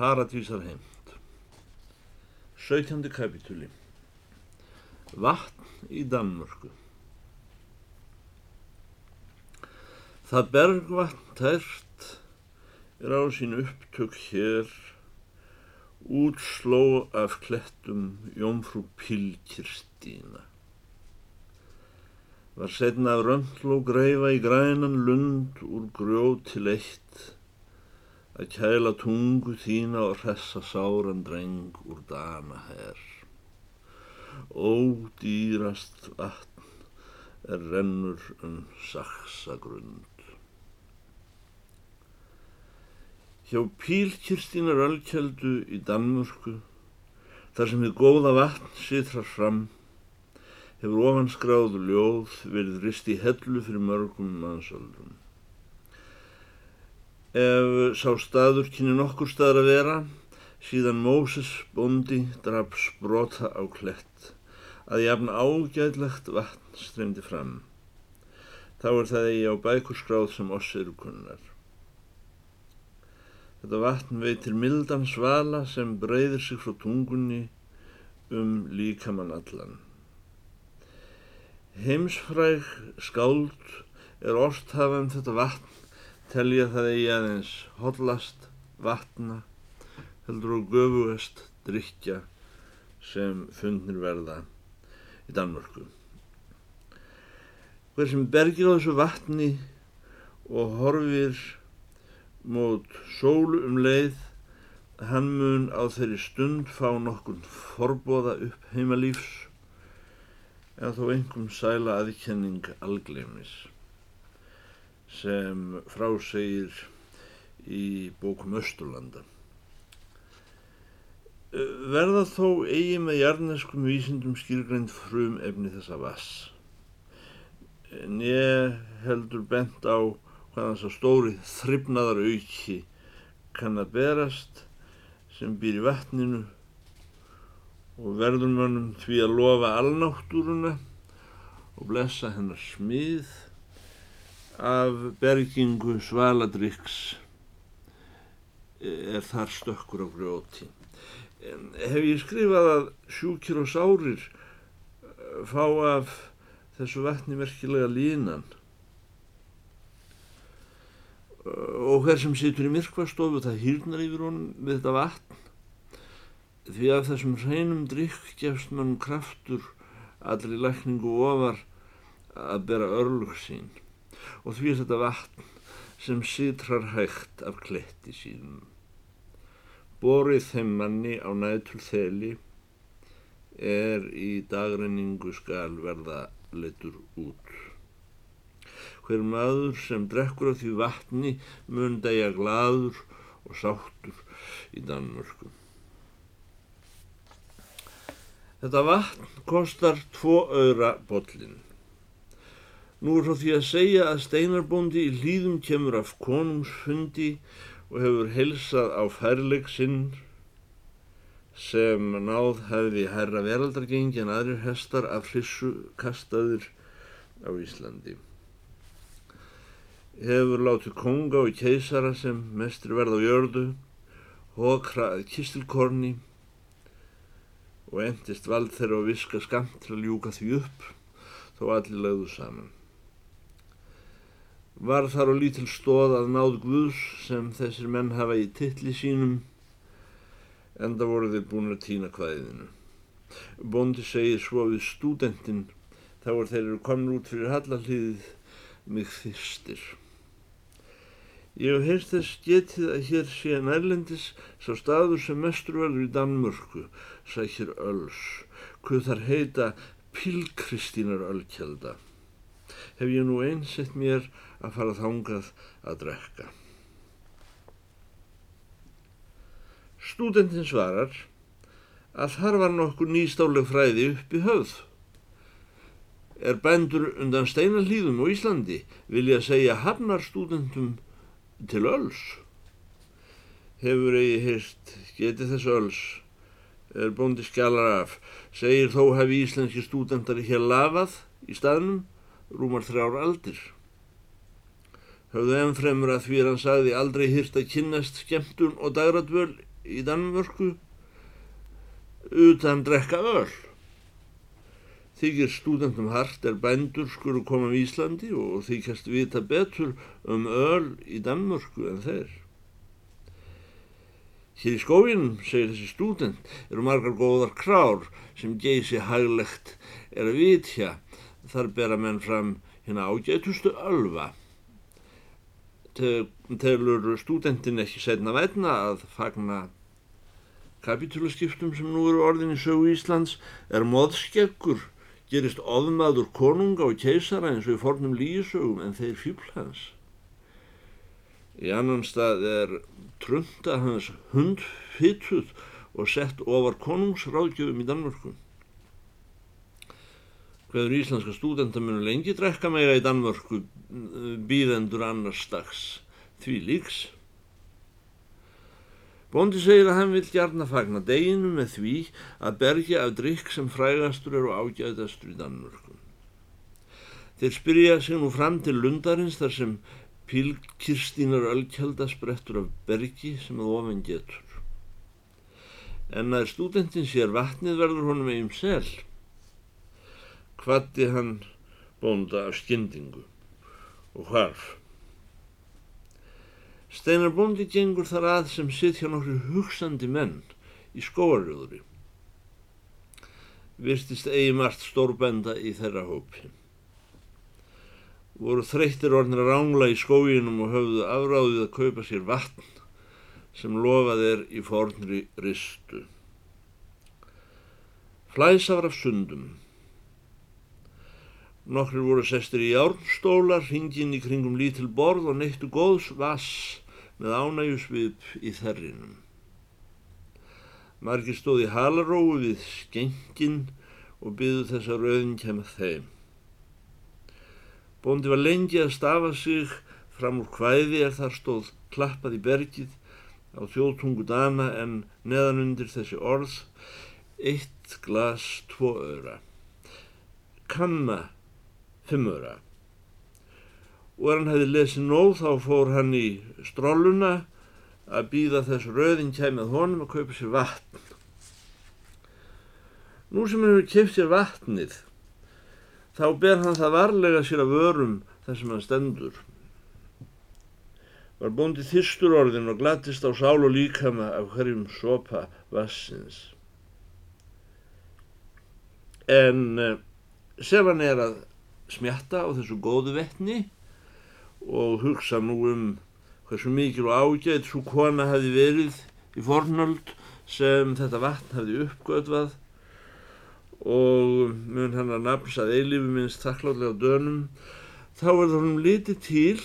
[0.00, 1.08] Paradísar heimt
[2.56, 3.02] 17.
[3.12, 3.66] kapitúli
[5.24, 6.70] Vatn í Danmörku
[10.30, 12.06] Það bergvatn tært
[13.04, 14.72] er á sín upptök hér
[16.22, 16.80] útsló
[17.24, 18.06] af klettum
[18.44, 20.46] Jómfrú Pilkirstína.
[22.56, 27.20] Var setna af röndló greifa í grænan lund úr grjóti leitt
[28.40, 33.00] að kæla tungu þína og hressa sáran dreng úr dana herr.
[34.48, 36.64] Ódýrast vatn
[37.52, 38.56] er rennur um
[38.88, 40.24] saksagrund.
[43.50, 46.60] Hjá Pílkirstínar ölkeldu í Danmörku,
[47.52, 49.64] þar sem þið góða vatn sitrar fram,
[50.80, 55.18] hefur ofanskráðu ljóð verið rist í hellu fyrir mörgum mannsöldrum.
[57.30, 59.92] Ef sá staður kynni nokkur staður að vera,
[60.66, 64.32] síðan Móses bondi draf sprota á klett,
[64.90, 67.62] að jafn ágæðlegt vatn streymdi fram.
[68.82, 71.38] Þá er það eigi á bækurskráð sem oss eru kunnar.
[73.62, 77.44] Þetta vatn veitir mildan svala sem breyðir sig frá tungunni
[78.34, 79.78] um líkamann allan.
[81.78, 82.66] Heimsfræg
[82.98, 83.76] skáld
[84.18, 85.79] er um þetta vatn
[86.30, 88.44] telja það eigi aðeins hollast
[88.78, 89.40] vatna
[90.28, 92.20] heldur og göfugast drikja
[93.02, 94.36] sem fundnir verða
[95.26, 95.86] í Danmörku.
[97.96, 99.48] Hver sem bergir á þessu vatni
[100.46, 101.34] og horfir
[102.46, 102.86] mót
[103.18, 104.14] sólu um leið,
[105.10, 107.42] hann mun á þeirri stund fá nokkun
[107.74, 109.34] forbóða upp heimalífs
[110.78, 113.52] en þó einhverjum sæla aðkenning algleimis
[115.18, 116.74] sem frásegir
[117.66, 119.24] í bókum Östurlanda.
[121.50, 126.28] Verða þó eigi með jarneskum vísindum skilgrænt frum efni þessa vass.
[127.90, 129.98] En ég heldur bent á
[130.54, 132.78] hvaðan svo stóri þryfnaðar auki
[133.58, 134.64] kann að berast
[135.34, 136.44] sem býr í vatninu
[138.00, 140.76] og verður mannum því að lofa alnáttúruna
[141.76, 143.26] og blessa hennar smið
[144.60, 147.16] af bergingu svaladryggs
[148.80, 150.68] er þar stökkur á grjóti.
[151.40, 156.12] Hef ég skrifað að sjúkir og sárir eh, fá af
[156.76, 158.44] þessu vatni merkilega línan?
[161.48, 165.36] Og hver sem situr í myrkvastofu það hýrnar yfir honum við þetta vatn.
[166.68, 169.64] Því að þessum hreinum drykk gefst mann kraftur
[170.20, 171.64] allri lækningu ofar
[172.36, 173.72] að bera örlug sín
[174.44, 175.48] og því er þetta vatn
[176.00, 178.62] sem sitrar hægt af kletti sínum.
[180.00, 182.30] Borið þeim manni á nætul þeli
[183.60, 186.22] er í dagrenningu skal verða
[186.56, 187.52] letur út.
[189.04, 191.32] Hver maður sem drekkur af því vatni
[191.68, 192.96] mun dæja gladur
[193.44, 194.16] og sáttur
[194.72, 195.50] í Danmörku.
[198.60, 201.58] Þetta vatn kostar tvo öðra bollin.
[203.00, 207.30] Nú er svo því að segja að steinarbóndi í hlýðum kemur af konungsfundi
[207.88, 210.00] og hefur helsað á færleik sinn
[211.56, 215.70] sem náð hefði herra veraldargengi en aðrir hestar af hrissu
[216.02, 216.66] kastaðir
[217.40, 218.18] á Íslandi.
[220.20, 223.62] Hefur látið konga og keisara sem mestri verð á jörðu,
[224.58, 226.18] hókrað kistilkorni
[227.88, 230.86] og endist vald þeirra og viska skamt til að ljúka því upp
[231.56, 232.70] þó allir lögðu saman
[234.80, 239.40] var þar á lítil stóð að náð Guðs sem þessir menn hafa í tilli sínum
[240.80, 242.68] enda voru þeir búin að týna hvaðiðinu.
[243.60, 245.66] Bondi segir svo við stúdentinn
[246.24, 248.28] þá er þeir eru komin út fyrir hallalíðið
[248.88, 249.82] mig þýstir.
[251.60, 254.26] Ég hef heyrst þess getið að hér sé nærlendis
[254.64, 256.86] sá staður sem mestur verður í Danmörku,
[257.28, 258.20] sækir Öls,
[258.86, 259.66] hvað þar heita
[260.16, 261.98] Pilkristínar Ölkjelda.
[262.96, 264.30] Hef ég nú einsett mér
[264.60, 265.52] að fara þángað
[265.88, 266.48] að drekka.
[270.00, 271.12] Stúdentin svarar
[272.16, 274.72] að þar var nokkur nýstáleg fræði upp í höfð.
[276.40, 278.80] Er bændur undan steinallíðum á Íslandi
[279.12, 280.94] vilja segja hafnar stúdentum
[281.68, 282.20] til öls.
[283.80, 286.00] Hefur eigi heist getið þessu öls,
[286.96, 288.16] er bóndi skjalar af,
[288.52, 292.02] segir þó hefði íslenski stúdentar hér lafað í staðnum
[292.50, 293.60] rúmar þrjár aldir
[295.34, 299.52] höfðu ennfremur að því hann sagði aldrei hýrt að kynnast skemmtun og dagradvöl
[299.86, 300.72] í Danmörku
[302.30, 303.52] utan drekka öll.
[305.20, 309.92] Þykir stúdentum hart er bændur skuru koma í Íslandi og þykjast vita betur
[310.24, 312.30] um öl í Danmörku en þeir.
[314.60, 319.76] Hér í skóginum, segir þessi stúdent, eru margar góðar krár sem geysi haglegt
[320.12, 320.90] er að vitja.
[321.48, 324.34] Þar bera menn fram hérna ágætustu ölva.
[325.94, 329.60] Telur stúdentin ekki setna vætna að fagna
[330.84, 333.36] kapitúlaskiptum sem nú eru orðin í sögu Íslands
[333.68, 334.86] er móðskeggur
[335.30, 339.82] gerist ofmaður konunga og keisara eins og í fornum lísögum en þeir fýblhans.
[341.60, 342.78] Í annan stað er
[343.22, 345.52] trunda hans hundfittuð
[345.94, 348.32] og sett ofar konungsráðgjöfum í Danmörku.
[350.70, 353.64] Hveður íslenska stúdenta munu lengi drekka meira í Danmörku
[354.50, 355.80] býðendur annars stags
[356.44, 357.00] því líks.
[359.30, 361.96] Bóndi segir að hann vil gjarna fagna deginu með því
[362.42, 365.94] að bergja af drikk sem frægastur eru ágæðastur í Danmörku.
[367.38, 369.76] Þeir spyrja sig nú fram til lundarins þar sem
[370.30, 374.42] pílkirstínar ölkjölda sprettur af bergi sem að ofan getur.
[376.10, 378.84] En að stúdentin sér vatnið verður honum eigum sel.
[380.60, 381.38] Hvati hann
[382.02, 383.24] bónda af skyndingu
[384.14, 384.64] og hvarf.
[386.90, 390.40] Steinar bóndi gengur þar að sem sitt hjá nokkru hugsandi menn
[390.92, 391.80] í skóarjóðuri.
[393.80, 396.50] Virtist eigi margt stórbenda í þeirra hópi.
[398.40, 402.68] Voru þreyttir orðnir að rángla í skóginum og höfðu afráðið að kaupa sér vatn
[403.56, 406.04] sem lofað er í fornri ristu.
[408.34, 409.48] Flæsafar af sundum.
[411.68, 416.80] Nokkur voru sestir í járnstólar, hringin í kringum lítil borð og neittu góðs vass
[417.20, 419.18] með ánægjusvip í þerrinum.
[421.00, 423.68] Margir stóði halaróu við skengin
[424.20, 426.08] og byðu þess að rauðin kemur þeim.
[428.00, 429.68] Bóndi var lengi að stafa sig
[430.16, 432.94] fram úr hvæði er þar stóð klappað í bergið
[433.56, 436.62] á þjóðtungu dana en neðan undir þessi orð
[437.40, 439.38] eitt glas tvo öra,
[440.68, 441.30] kanna
[442.10, 442.58] fimm öra
[444.20, 446.26] og er hann hefði lesið nóð þá fór hann í
[446.68, 447.30] stróluna
[448.10, 451.06] að býða þess rauðin kæmið honum að kaupa sér vatn.
[453.30, 454.98] Nú sem hann hefur kæft sér vatnið
[456.18, 459.40] þá ber hann það varlega sér að vörum þar sem hann stendur.
[461.40, 466.50] Var bóndi þyrstur orðin og glattist á sál og líkama af hverjum sopa vassins.
[469.30, 469.96] En eh,
[470.60, 471.38] sem hann er að
[471.92, 473.64] smjatta á þessu góðu vettni
[474.66, 475.84] og hugsa nú um
[476.48, 478.96] hversu mikil og ágætt svo kona hefði verið
[479.38, 480.14] í fornöld
[480.50, 482.56] sem þetta vatn hefði uppgötvað
[483.80, 487.44] og mun hann að nafnsað eilifu minnst þakklátlega dönum.
[488.18, 489.60] Þá er það hann litið til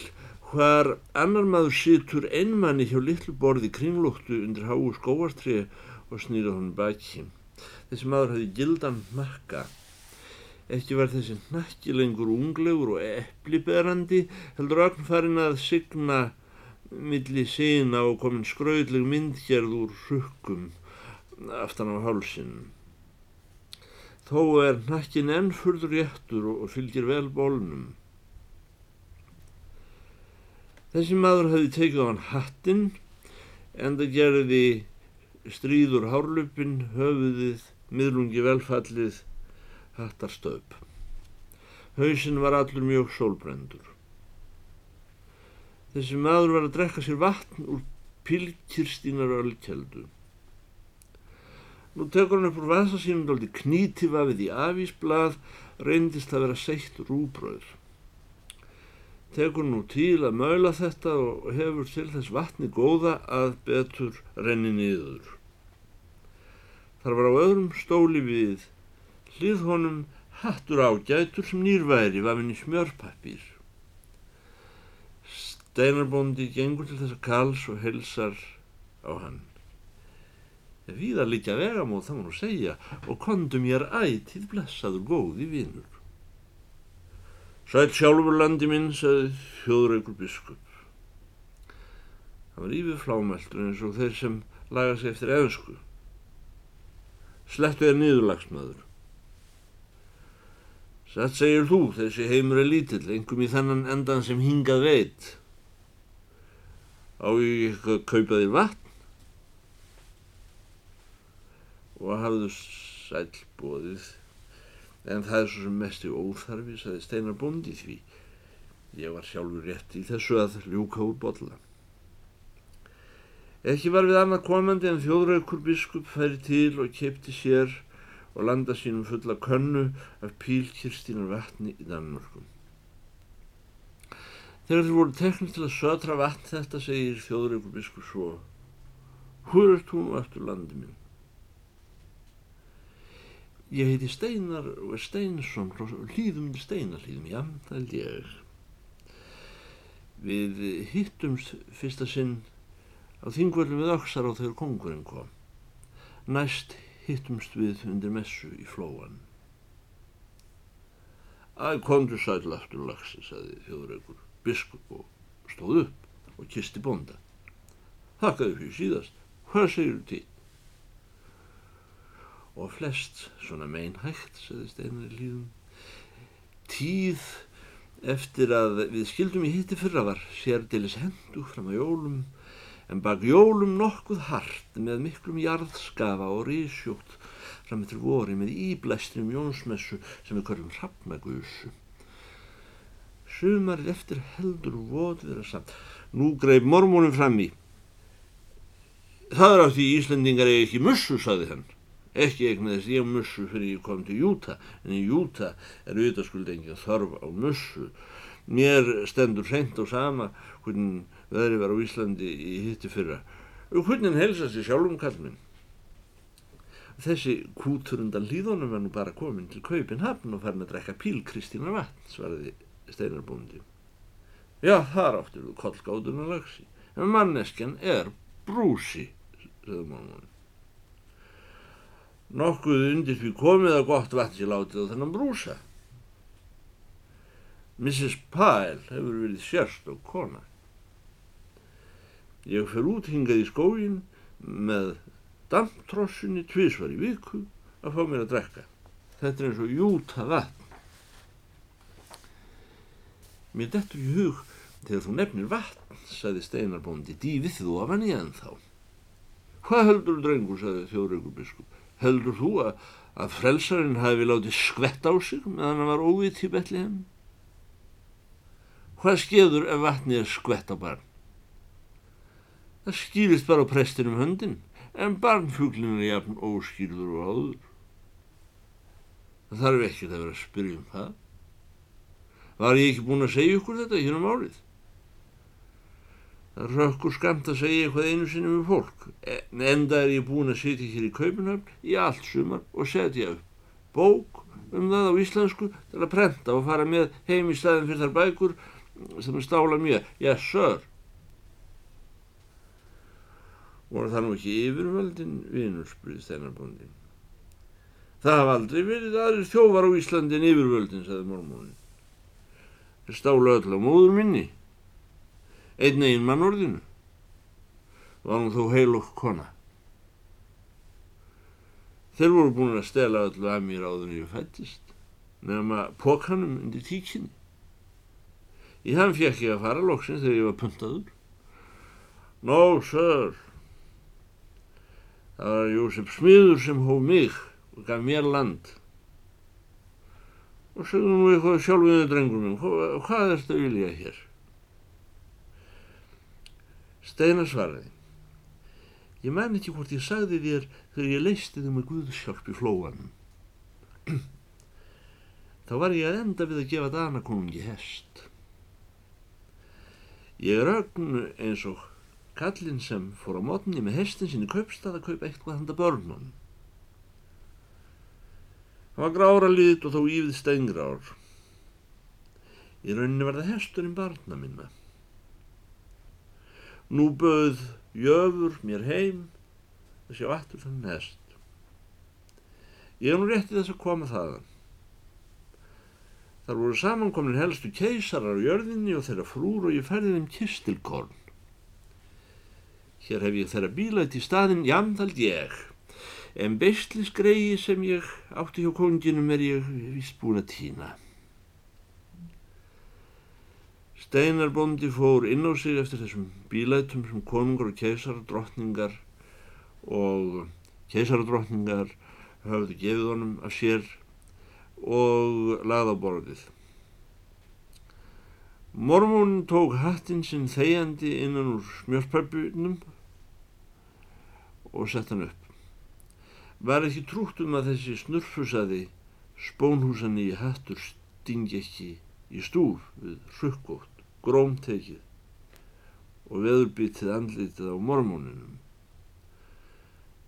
[0.52, 5.66] hvar annar maður situr einmanni hjá litlu borði kringlóttu undir háu skóartrið
[6.12, 7.26] og snýra honum baki.
[7.90, 9.66] Þessi maður hefði gildan makka
[10.66, 14.24] Ekki var þessi nakki lengur unglegur og epliberandi,
[14.58, 16.22] heldur ögn farin að signa
[16.90, 20.72] milli sína og komin skraudleg myndgerð úr hrukkum
[21.62, 22.72] aftan á hálsinum.
[24.26, 27.94] Þó er nakkin ennfurður réttur og fylgir vel bólnum.
[30.96, 32.84] Þessi maður hafi tekið á hann hattinn
[33.78, 34.66] en það gerði
[35.54, 37.62] stríður hárlupin, höfuðið,
[37.94, 39.22] miðlungi velfallið
[39.98, 40.76] hattarstöp.
[41.96, 43.86] Hauðsinn var allur mjög sólbrendur.
[45.96, 47.84] Þessi maður var að drekka sér vatn úr
[48.28, 50.04] pilkirstínar ölkeldu.
[51.96, 55.38] Nú tekur hann upp úr vasa sínum daldi knítivafið í afísblað,
[55.80, 57.70] reyndist að vera seitt rúbröður.
[59.36, 64.76] Tekur nú til að maula þetta og hefur til þess vatni góða að betur renni
[64.76, 65.32] niður.
[67.04, 68.68] Þar var á öðrum stóli við
[69.36, 69.98] hlið honum
[70.42, 73.42] hattur ágætur sem nýrværi vafinn í smjörpappir.
[75.26, 78.38] Steinarbóndi gengur til þessa kals og helsar
[79.04, 79.42] á hann.
[80.86, 82.78] Víða líka vegamóð það nú segja
[83.10, 85.92] og kondum ég er ætið blessaður góði vinnur.
[87.66, 89.32] Sæl sjálfur landi minn, sagði
[89.64, 90.62] þjóðraugur biskup.
[92.54, 94.36] Það var yfir flámeltur eins og þeir sem
[94.70, 95.74] laga sig eftir eðsku.
[97.50, 98.86] Slettu er niðurlagsmaður.
[101.16, 105.30] Satt segir þú, þessi heimur er lítill, engum í þennan endan sem hingað veit.
[107.24, 108.86] Á ég ekki að kaupa þér vatn?
[112.02, 114.08] og hafðu sælbóðið
[115.12, 118.00] en það er svo sem mest í óþarfi saði Steinar Bóndi því
[119.00, 121.60] ég var sjálfur rétt í þessu að ljúka úr bolla
[123.66, 127.72] ekki var við annað komandi en þjóðraukur biskup færi til og kepti sér
[128.36, 129.88] og landa sínum fulla könnu
[130.22, 132.46] af pílkirstínar vatni í Danmörkum
[134.68, 138.30] þegar þeir voru teknir til að södra vatn þetta segir þjóðraukur biskup svo
[139.46, 140.96] Hvor ert hún og eftir landi minn?
[143.76, 148.34] Ég heiti Steinar og er Steinsson hlýðum til Steinarhlýðum, já, það held ég.
[150.26, 150.64] Við
[150.94, 152.40] hittumst fyrsta sinn
[153.22, 155.30] á þingvöldum við Öksar á þegar kongurinn kom.
[156.26, 156.74] Næst
[157.08, 159.20] hittumst við undir messu í flóan.
[161.56, 167.16] Æ, komdu sæl aftur lagsi, saði þjóðreikur, biskup og stóð upp og kisti bonda.
[168.20, 169.22] Þakkaði fyrir síðast,
[169.52, 170.24] hvað segir þú til?
[172.56, 175.48] og flest svona meinhægt, segðist einar í líðum.
[176.72, 177.24] Tíð
[178.16, 182.22] eftir að við skildum í hitti fyrra var sérdilis hendu fram á jólum,
[182.92, 187.18] en bak jólum nokkuð hart með miklum jarðskafa og rísjótt
[187.66, 191.72] fram eftir vori með íblæstrum jónsmessu sem við körlum hrappnagusu.
[193.36, 195.74] Sumarið eftir heldur vóð vera samt.
[196.16, 197.50] Nú greið mormónum fram í.
[199.34, 201.66] Það er á því Íslandingar eigi ekki mussu, saði hann
[202.16, 205.52] ekki eignaðist ég mussu fyrir ég kom til Júta en í Júta
[205.84, 207.90] er auðvitaðskuld engin þörf á mussu
[208.46, 210.30] mér stendur hreint á sama
[210.66, 213.22] hvernig veðri var á Íslandi í hitti fyrra.
[213.74, 215.40] Og hvernig helsast ég sjálfum kallminn
[217.02, 221.74] þessi kúturundan hlýðunum var nú bara komin til Kaupinhafn og farin að drekka píl Kristína
[221.76, 222.54] vatn svaraði
[222.88, 223.60] steinarbúndi
[224.64, 226.64] já þar áttur þú kollgáðuna lagsi
[226.96, 228.14] en manneskjan er
[228.48, 229.10] brúsi
[229.66, 230.32] sögðu mánunum
[232.36, 235.56] nokkuð undir því komið að gott vatn sér látið á þennan brúsa.
[237.76, 238.18] Mrs.
[238.32, 240.44] Pyle hefur verið sérst og kona.
[242.48, 243.98] Ég fer út hingað í skógin
[244.40, 244.96] með
[245.52, 247.44] damptrossunni tvísvar í viku
[247.82, 248.66] að fá mér að drekka.
[249.20, 250.62] Þetta er eins og júta vatn.
[253.56, 254.44] Mér dettur í hug
[254.86, 258.54] þegar þú nefnir vatn, saði steinarbóndi, dýfið þú af hann í ennþá.
[259.66, 265.14] Hvað heldur drengur, saði þjóðraugur biskup heldur þú að, að frelsarinn hafi látið skvett á
[265.24, 267.04] sig meðan hann var óvitt í Betlehem?
[269.06, 271.02] Hvað skeður ef vatnið er skvett á barn?
[272.88, 274.56] Það skýrist bara á prestinum höndin,
[274.98, 277.68] en barnfjúklinn er jafn óskýrður og áður.
[279.52, 281.14] Það þarf ekki að vera að spyrja um það.
[282.66, 284.60] Var ég ekki búin að segja ykkur þetta hér um árið?
[286.56, 289.10] Það rökkur skamt að segja eitthvað einu sinni með fólk.
[289.36, 293.36] En enda er ég búin að sitja hér í Kaupinhöfn í allt sumar og setja
[293.36, 293.52] upp
[293.96, 294.42] bók
[294.76, 298.16] um það á íslensku til að prenta og fara með heim í staðin fyrir þar
[298.18, 298.56] bækur
[299.22, 300.04] sem stála mér.
[300.24, 300.84] Yes sir.
[303.92, 306.92] Voru það nú ekki yfirvöldin vinur, spurði steinarbóndin.
[308.26, 311.76] Það hafa aldrei verið aðrir þjóvar á Íslandi en yfirvöldin, sagði mormónin.
[313.06, 314.48] Það stála öll á móður minni
[315.78, 316.80] einn einn mann orðinu
[318.24, 319.50] var hún þó heilokk kona
[322.16, 324.94] þeir voru búin að stela öllu að mér áður en ég fættist
[325.42, 327.34] nefnum að pókanum undir tíkinni
[328.86, 331.12] í hann fekk ég að fara loksins þegar ég var puntaður
[332.46, 332.62] no
[332.92, 333.36] sir
[335.40, 337.42] það var Jósef Smiður sem hóf mig
[337.76, 338.72] og gaf mér land
[340.76, 344.24] og segðu nú eitthvað sjálfiðu drengur minn hvað, hvað er þetta vilja hér
[347.06, 347.92] Steinar svaraði.
[349.26, 350.66] Ég man ekki hvort ég sagði þér
[350.96, 353.12] þegar ég leisti þig með Guðshjálp í flóanum.
[355.70, 358.26] Þá var ég að enda við að gefa Danakonungi hest.
[360.44, 361.80] Ég ögn eins og
[362.36, 366.34] kallin sem fór á mótni með hestin sinni kaupstað að kaupa eitthvað handa börnum.
[368.96, 371.14] Það var grára lit og þó ífið steingrár.
[372.84, 374.68] Í rauninni var það hesturinn barna minna.
[376.92, 377.64] Nú bauð
[377.96, 379.24] jöfur mér heim
[380.10, 381.22] að sjá aftur þann hest.
[383.00, 384.46] Ég er nú réttið þess að koma þaðan.
[386.46, 391.14] Þar voru samankomin helstu keisarar á jörðinni og þeirra frúr og ég færði þeim kistilkorn.
[393.06, 395.56] Hér hef ég þeirra bílætt í staðin, jamðald ég.
[396.36, 398.06] En bestlisgreiði sem ég
[398.38, 400.92] átti hjá konginum er ég vist búin að týna.
[404.06, 408.94] Steinarbóndi fór inn á sig eftir þessum bílætum sem konungar og keisar, drottningar
[409.86, 410.46] og
[410.94, 411.90] Keisaradrottningar
[412.46, 413.82] höfðu gefið honum af sér
[414.82, 416.42] og lagða á borðið.
[418.76, 422.76] Mormón tók hattinn sinn þegjandi innan úr smjörpöpunum
[424.76, 425.42] og sett hann upp.
[426.60, 428.82] Var ekki trútt um að þessi snurfusaði
[429.48, 431.90] spónhúsan í hattur stingi ekki
[432.36, 435.02] í stúf við rukkótt, grómtekið
[436.28, 438.60] og veðurbítið andlitið á mormóninum.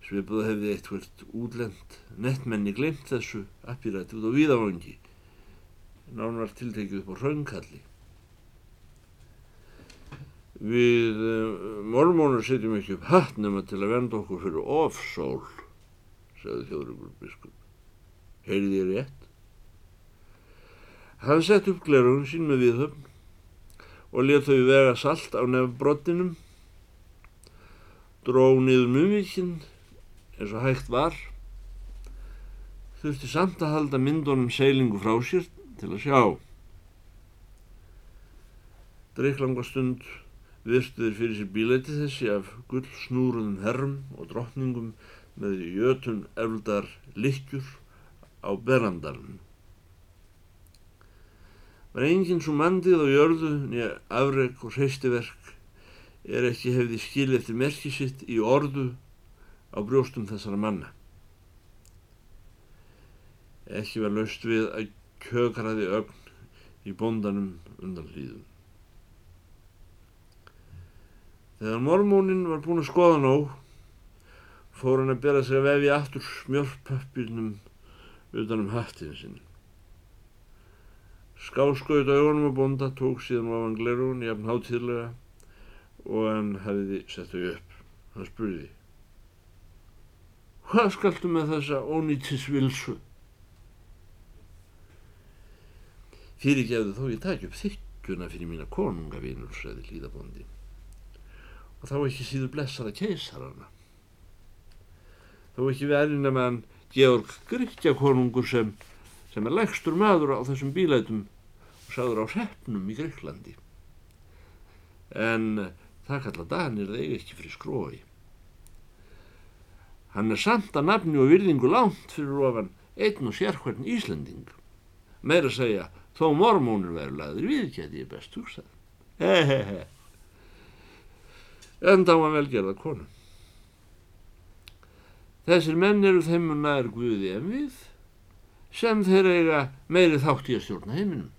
[0.08, 4.96] Svipuð hefði eitthvert útlend nettmenni glemt þessu appirætti út á víðavangi
[6.16, 7.82] nán var tiltekið upp á raunkalli.
[10.58, 15.44] Við uh, mormónur setjum ekki upp hatt nema til að venda okkur fyrir ofsól,
[16.40, 17.54] segði þjóðryggur biskup.
[18.48, 19.28] Heyrði ég rétt?
[21.28, 23.06] Hann sett upp glerun sín með viðhöfn
[24.16, 26.36] og let þau vega salt á nefnbrottinum,
[28.26, 29.58] dró niður mumvikinn
[30.38, 31.16] eins og hægt var,
[33.02, 35.48] þurfti samt að halda myndunum seilingu frá sér
[35.80, 36.22] til að sjá.
[39.18, 40.06] Dreiklanga stund
[40.68, 44.94] virtuður fyrir sér bíleiti þessi af gull snúruðum herrum og drottningum
[45.42, 47.66] með jötun efldar likjur
[48.46, 49.42] á berandalunum
[51.98, 55.48] var enginn svo mandið á jörðu nýja afreg og hreistiverk
[56.30, 58.92] er ekki hefði skil eftir merki sitt í orðu
[59.74, 60.92] á brjóstum þessara manna.
[63.68, 64.92] Ekki var laust við að
[65.24, 67.50] kjökraði ögn í bondanum
[67.84, 68.46] undan hlýðum.
[71.58, 73.50] Þegar mormónin var búin að skoða nóg,
[74.78, 77.56] fór hann að bera sig að vefi aftur smjörpappilnum
[78.38, 79.44] utanum hattinu sinni.
[81.48, 85.08] Augunum á bonda tók síðan ofan glerun jafn hátíðlega
[86.06, 87.78] og hann hefði sett þau upp.
[88.16, 88.77] Hann spurði
[90.68, 92.98] Hvað skaltu með þessa ónýttisvilsu?
[96.44, 100.44] Fyrirgefðu þó ég takk upp þykkuna fyrir mína konungavinur, segði hlýðabondi.
[101.80, 103.70] Og þá ekki síður blessara keisarana.
[105.56, 106.60] Þó ekki verið nema hann
[106.92, 108.76] Georg Gryggja konungur sem
[109.38, 111.24] sem er lægstur maður á þessum bílætum
[111.86, 113.54] og sáður á hreppnum í Greiklandi.
[115.14, 115.70] En
[116.08, 118.00] það kalla Danir þeir ekki fyrir skrói.
[120.16, 124.48] Hann er samt að nafni og virðingu lánt fyrir ofan einn og sérhvern Íslanding.
[125.22, 128.66] Meira segja, þó mormónur verður laður við, geti ég best hugsað.
[129.22, 129.86] Hehehe.
[131.82, 133.06] En þá var velgerða konu.
[135.48, 137.76] Þessir menn eru þeim og nær Guði en við
[138.78, 141.30] sem þeir eiga meiri þátt í að stjórna heiminum.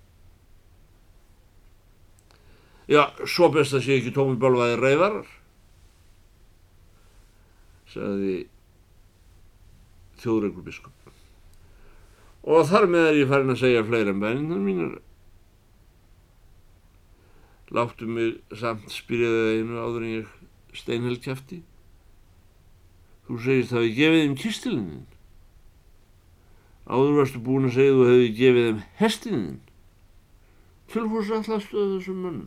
[2.88, 5.26] Já, svo best að sé ekki tómi bálvaði reyfarar,
[7.92, 8.38] sagði
[10.22, 11.12] þjóðreikur biskup.
[12.48, 14.96] Og þar með er ég farin að segja fleira en bæninnar mínar.
[17.74, 20.36] Láttu mig samt spyrjaðið einu áður en ég
[20.78, 21.60] steinheld kæfti.
[23.28, 25.06] Þú segist að við gefið þeim kistilinin.
[26.88, 29.58] Áður varstu búin að segja þú hefði gefið þeim hestinin.
[30.88, 32.46] Tilfúrs allastu að þessum mönnum.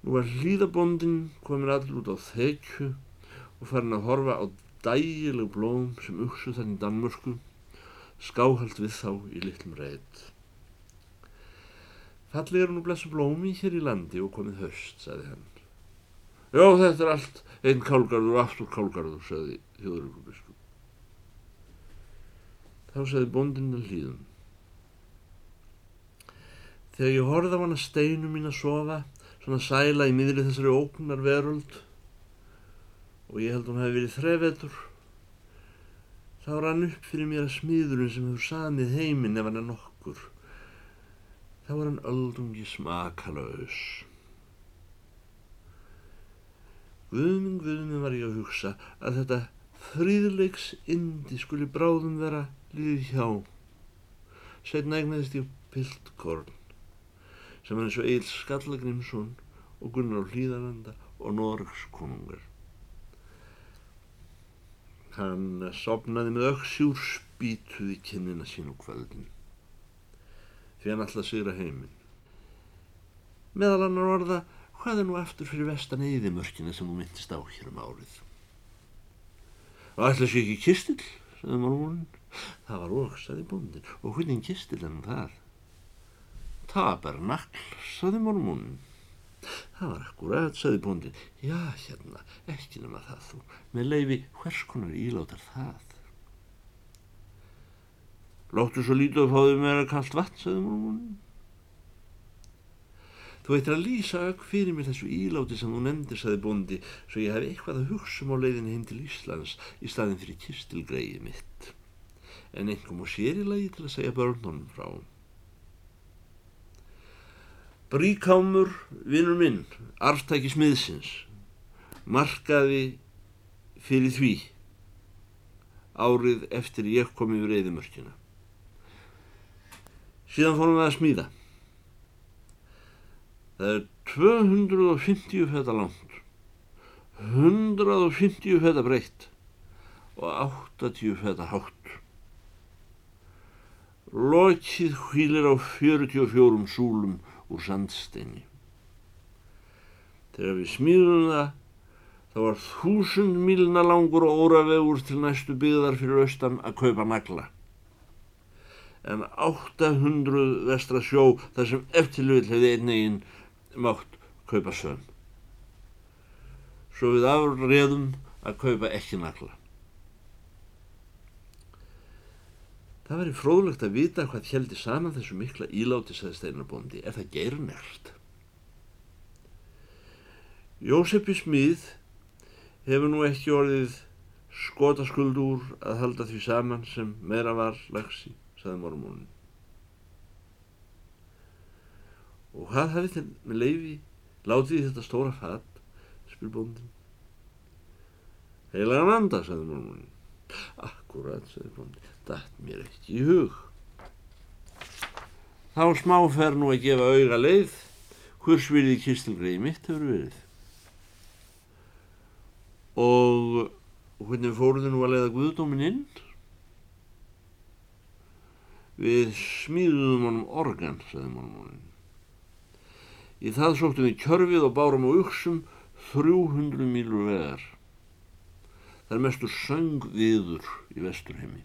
[0.00, 2.90] Nú var hlýðabondin komin allir út á þekju
[3.60, 4.44] og farin að horfa á
[4.84, 7.36] dægileg blóm sem uksu þann í Danmörsku,
[8.20, 10.22] skáhald við þá í litlum reyð.
[12.32, 15.46] Fallið er nú blessu blómi hér í landi og komið höst, sagði hann.
[16.54, 20.56] Já, þetta er allt einn kálgarður og aftur kálgarður, sagði þjóðurökurbisku.
[22.90, 24.24] Þá sagði bóndinn að hlýðum.
[26.96, 28.98] Þegar ég horfði á hann að steinu mín að sofa,
[29.42, 31.78] svona sæla í miðri þessari óknar veröld
[33.30, 34.76] og ég held hún hefði verið þrevetur,
[36.42, 40.22] þá rann upp fyrir mér að smiðurinn sem hefur samið heiminn ef hann er nokkur.
[41.66, 43.80] Þá var hann öldungi smakalaus.
[47.10, 49.40] Guðminn, guðminn var ég að hugsa að þetta
[49.90, 53.26] fríðleiks indi skuli bráðum vera líði hjá.
[54.66, 56.50] Setna egnaðist ég Piltkorn
[57.62, 59.34] sem hann eins og Eil Skallagrimsson
[59.78, 62.49] og Gunnar á Hlýðaranda og Norgs konungar.
[65.18, 69.28] Hann sopnaði með auksjúr spýtuði kynina sín og kvöldin
[70.80, 71.92] því hann alltaf sigra heiminn.
[73.52, 74.38] Meðal annar orða,
[74.80, 78.14] hvað er nú aftur fyrir vestan eðimörkina sem hún myndist á hér um árið?
[79.98, 80.96] Og ætla sér ekki kistil,
[81.40, 82.06] sagði mormónin.
[82.68, 85.34] Það var og, saði bóndin, og hvernig kistil hann þar?
[86.70, 87.66] Tabernakl,
[87.98, 88.78] saði mormónin.
[89.40, 91.22] Það var akkurat, sagði bóndin.
[91.44, 93.40] Já, hérna, ekki nema það þú.
[93.76, 95.88] Með leifi, hvers konar ílátar það?
[98.58, 101.18] Lóttu svo lítið að fáðu meira kallt vatn, sagði múlmúnin.
[103.46, 106.76] Þú eittir að lýsa auk fyrir mér þessu íláti sem þú nefndir, sagði bóndi,
[107.10, 110.38] svo ég hef eitthvað að hugsa um á leiðinni heim til Íslands í staðin fyrir
[110.44, 111.70] kistilgreið mitt.
[112.52, 114.86] En einhverjum og sér í lagi til að segja börnunum frá.
[117.90, 118.68] Bríkámur,
[119.02, 119.64] vinnur minn,
[119.98, 121.08] arftæki smiðsins,
[122.06, 122.82] markaði
[123.82, 124.34] fyrir því
[125.98, 128.12] árið eftir ég kom yfir eðimörkina.
[130.30, 131.24] Síðan fórum við að smíða.
[133.58, 136.14] Það er 250 feta langt,
[137.18, 139.26] 150 feta breytt
[140.14, 140.30] og
[140.78, 141.96] 80 feta hátt.
[144.10, 147.18] Lokið hvílir á 44 súlum
[147.50, 148.44] úr sandsteini.
[150.36, 151.48] Þegar við smíðum það,
[152.30, 157.46] þá var þúsund mílna langur og óravegur til næstu byggðar fyrir austan að kaupa nagla.
[159.10, 163.22] En 800 vestra sjó þar sem eftirlull hefði einnegin
[163.76, 164.18] mátt
[164.50, 165.00] kaupa söm.
[166.94, 168.10] Svo við afreðum
[168.44, 169.59] að kaupa ekki nagla.
[173.10, 177.00] Það væri fróðlegt að vita hvað heldi saman þessu mikla íláti, sagði Steinarbóndi.
[177.02, 178.10] Er það geirnert?
[180.78, 181.88] Jósepi Smíð
[182.86, 183.96] hefur nú ekki orðið
[184.60, 188.30] skotaskuld úr að halda því saman sem meira var lagsi,
[188.62, 189.26] sagði mormónin.
[192.54, 193.96] Og hvað hafið þið með leiði
[194.54, 195.82] látið þetta stóra fatt,
[196.30, 196.94] spyr bóndin.
[198.70, 200.16] Heilagan anda, sagði mormónin.
[200.78, 203.56] Akkurat, sagði bóndin datt mér ekki í hug.
[205.76, 207.74] Þá smá fer nú að gefa auga leið
[208.44, 210.38] hvers vilið kistilgreiði mitt hefur verið.
[213.00, 213.70] Og
[214.20, 216.02] hvernig fóruðu nú að leiða Guðdómin inn?
[219.00, 221.86] Við smíðuðum honum organ, sagði mormónin.
[223.40, 225.62] Í það sóttum við kjörfið og bárum á uksum
[226.10, 227.62] 300 mílur vegar.
[229.08, 231.64] Það er mestur söngviður í vesturheimi.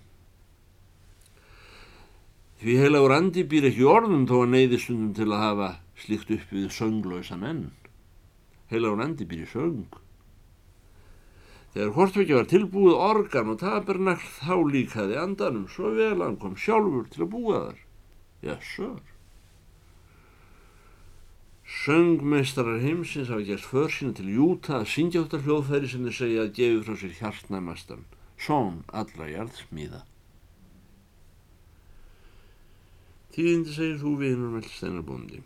[2.61, 6.53] Því heilagur andi býr ekki orðum þó að neyði stundum til að hafa slikt upp
[6.55, 7.65] við sönglösa menn.
[8.71, 9.83] Heilagur andi býr í söng.
[11.75, 17.09] Þegar Hortveikja var tilbúið organ og tabernakl þá líkaði andanum svo vel hann kom sjálfur
[17.11, 17.83] til að búa þar.
[18.47, 19.03] Já, sör.
[21.83, 26.43] Söngmeistarar heimsins hafa gert för sína til Júta að syngja áttar hljóðfæri sem þeir segja
[26.45, 28.05] að gefi frá sér hjartnæmastan.
[28.39, 30.05] Són allra jarðsmíða.
[33.35, 35.41] Tíðindi segir þú vinur með steinarbúndi.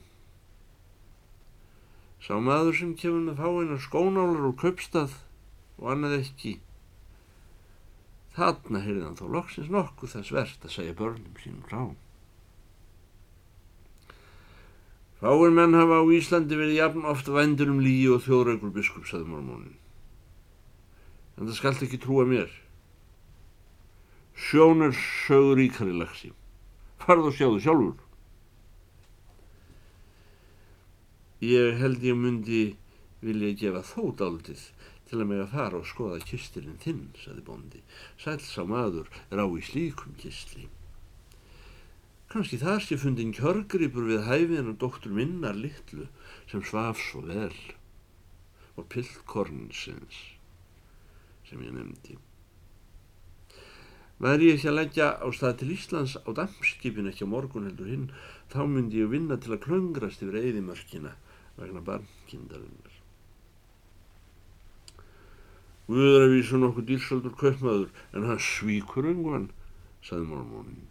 [2.22, 5.16] Sá maður sem kemur með fáinar skónálar úr köpstað
[5.80, 6.52] og annað ekki.
[8.36, 11.82] Þarna heyrði hann þó loksins nokkuð þess verðt að segja börnum sínum frá.
[15.24, 19.26] Fáir menn hafa á Íslandi verið jafn oft vendur um líi og þjóðraugur biskup, saði
[19.32, 19.80] mormónin.
[21.40, 22.54] En það skallt ekki trúa mér.
[24.38, 26.36] Sjón er sögur íkari lagsi
[27.02, 27.98] farð og sjáðu sjálfur.
[31.40, 32.64] Ég held ég myndi
[33.24, 34.66] vilja gefa þótt áldið
[35.10, 37.82] til að mig að fara og skoða kistirinn þinn, saði bondi.
[38.20, 40.68] Sæls á maður er á í slíkum kistli.
[42.30, 46.06] Kanski þar sé fundin kjörgripur við hæfiðan og doktur minnar litlu
[46.52, 47.56] sem svaf svo vel
[48.78, 50.20] og pillkorninsins
[51.50, 52.20] sem ég nefndi.
[54.20, 57.88] Væri ég ekki að leggja á stað til Íslands á damskipin ekki á morgun heldur
[57.88, 58.10] hinn,
[58.52, 61.14] þá myndi ég vinna til að klöngrast yfir eðimörkina
[61.56, 62.98] vegna barnkindarinnar.
[65.88, 69.48] Guður að vísa nokkuð dýrsaldur kaupmaður en hann svíkur önguan,
[70.04, 70.84] saði mormónin.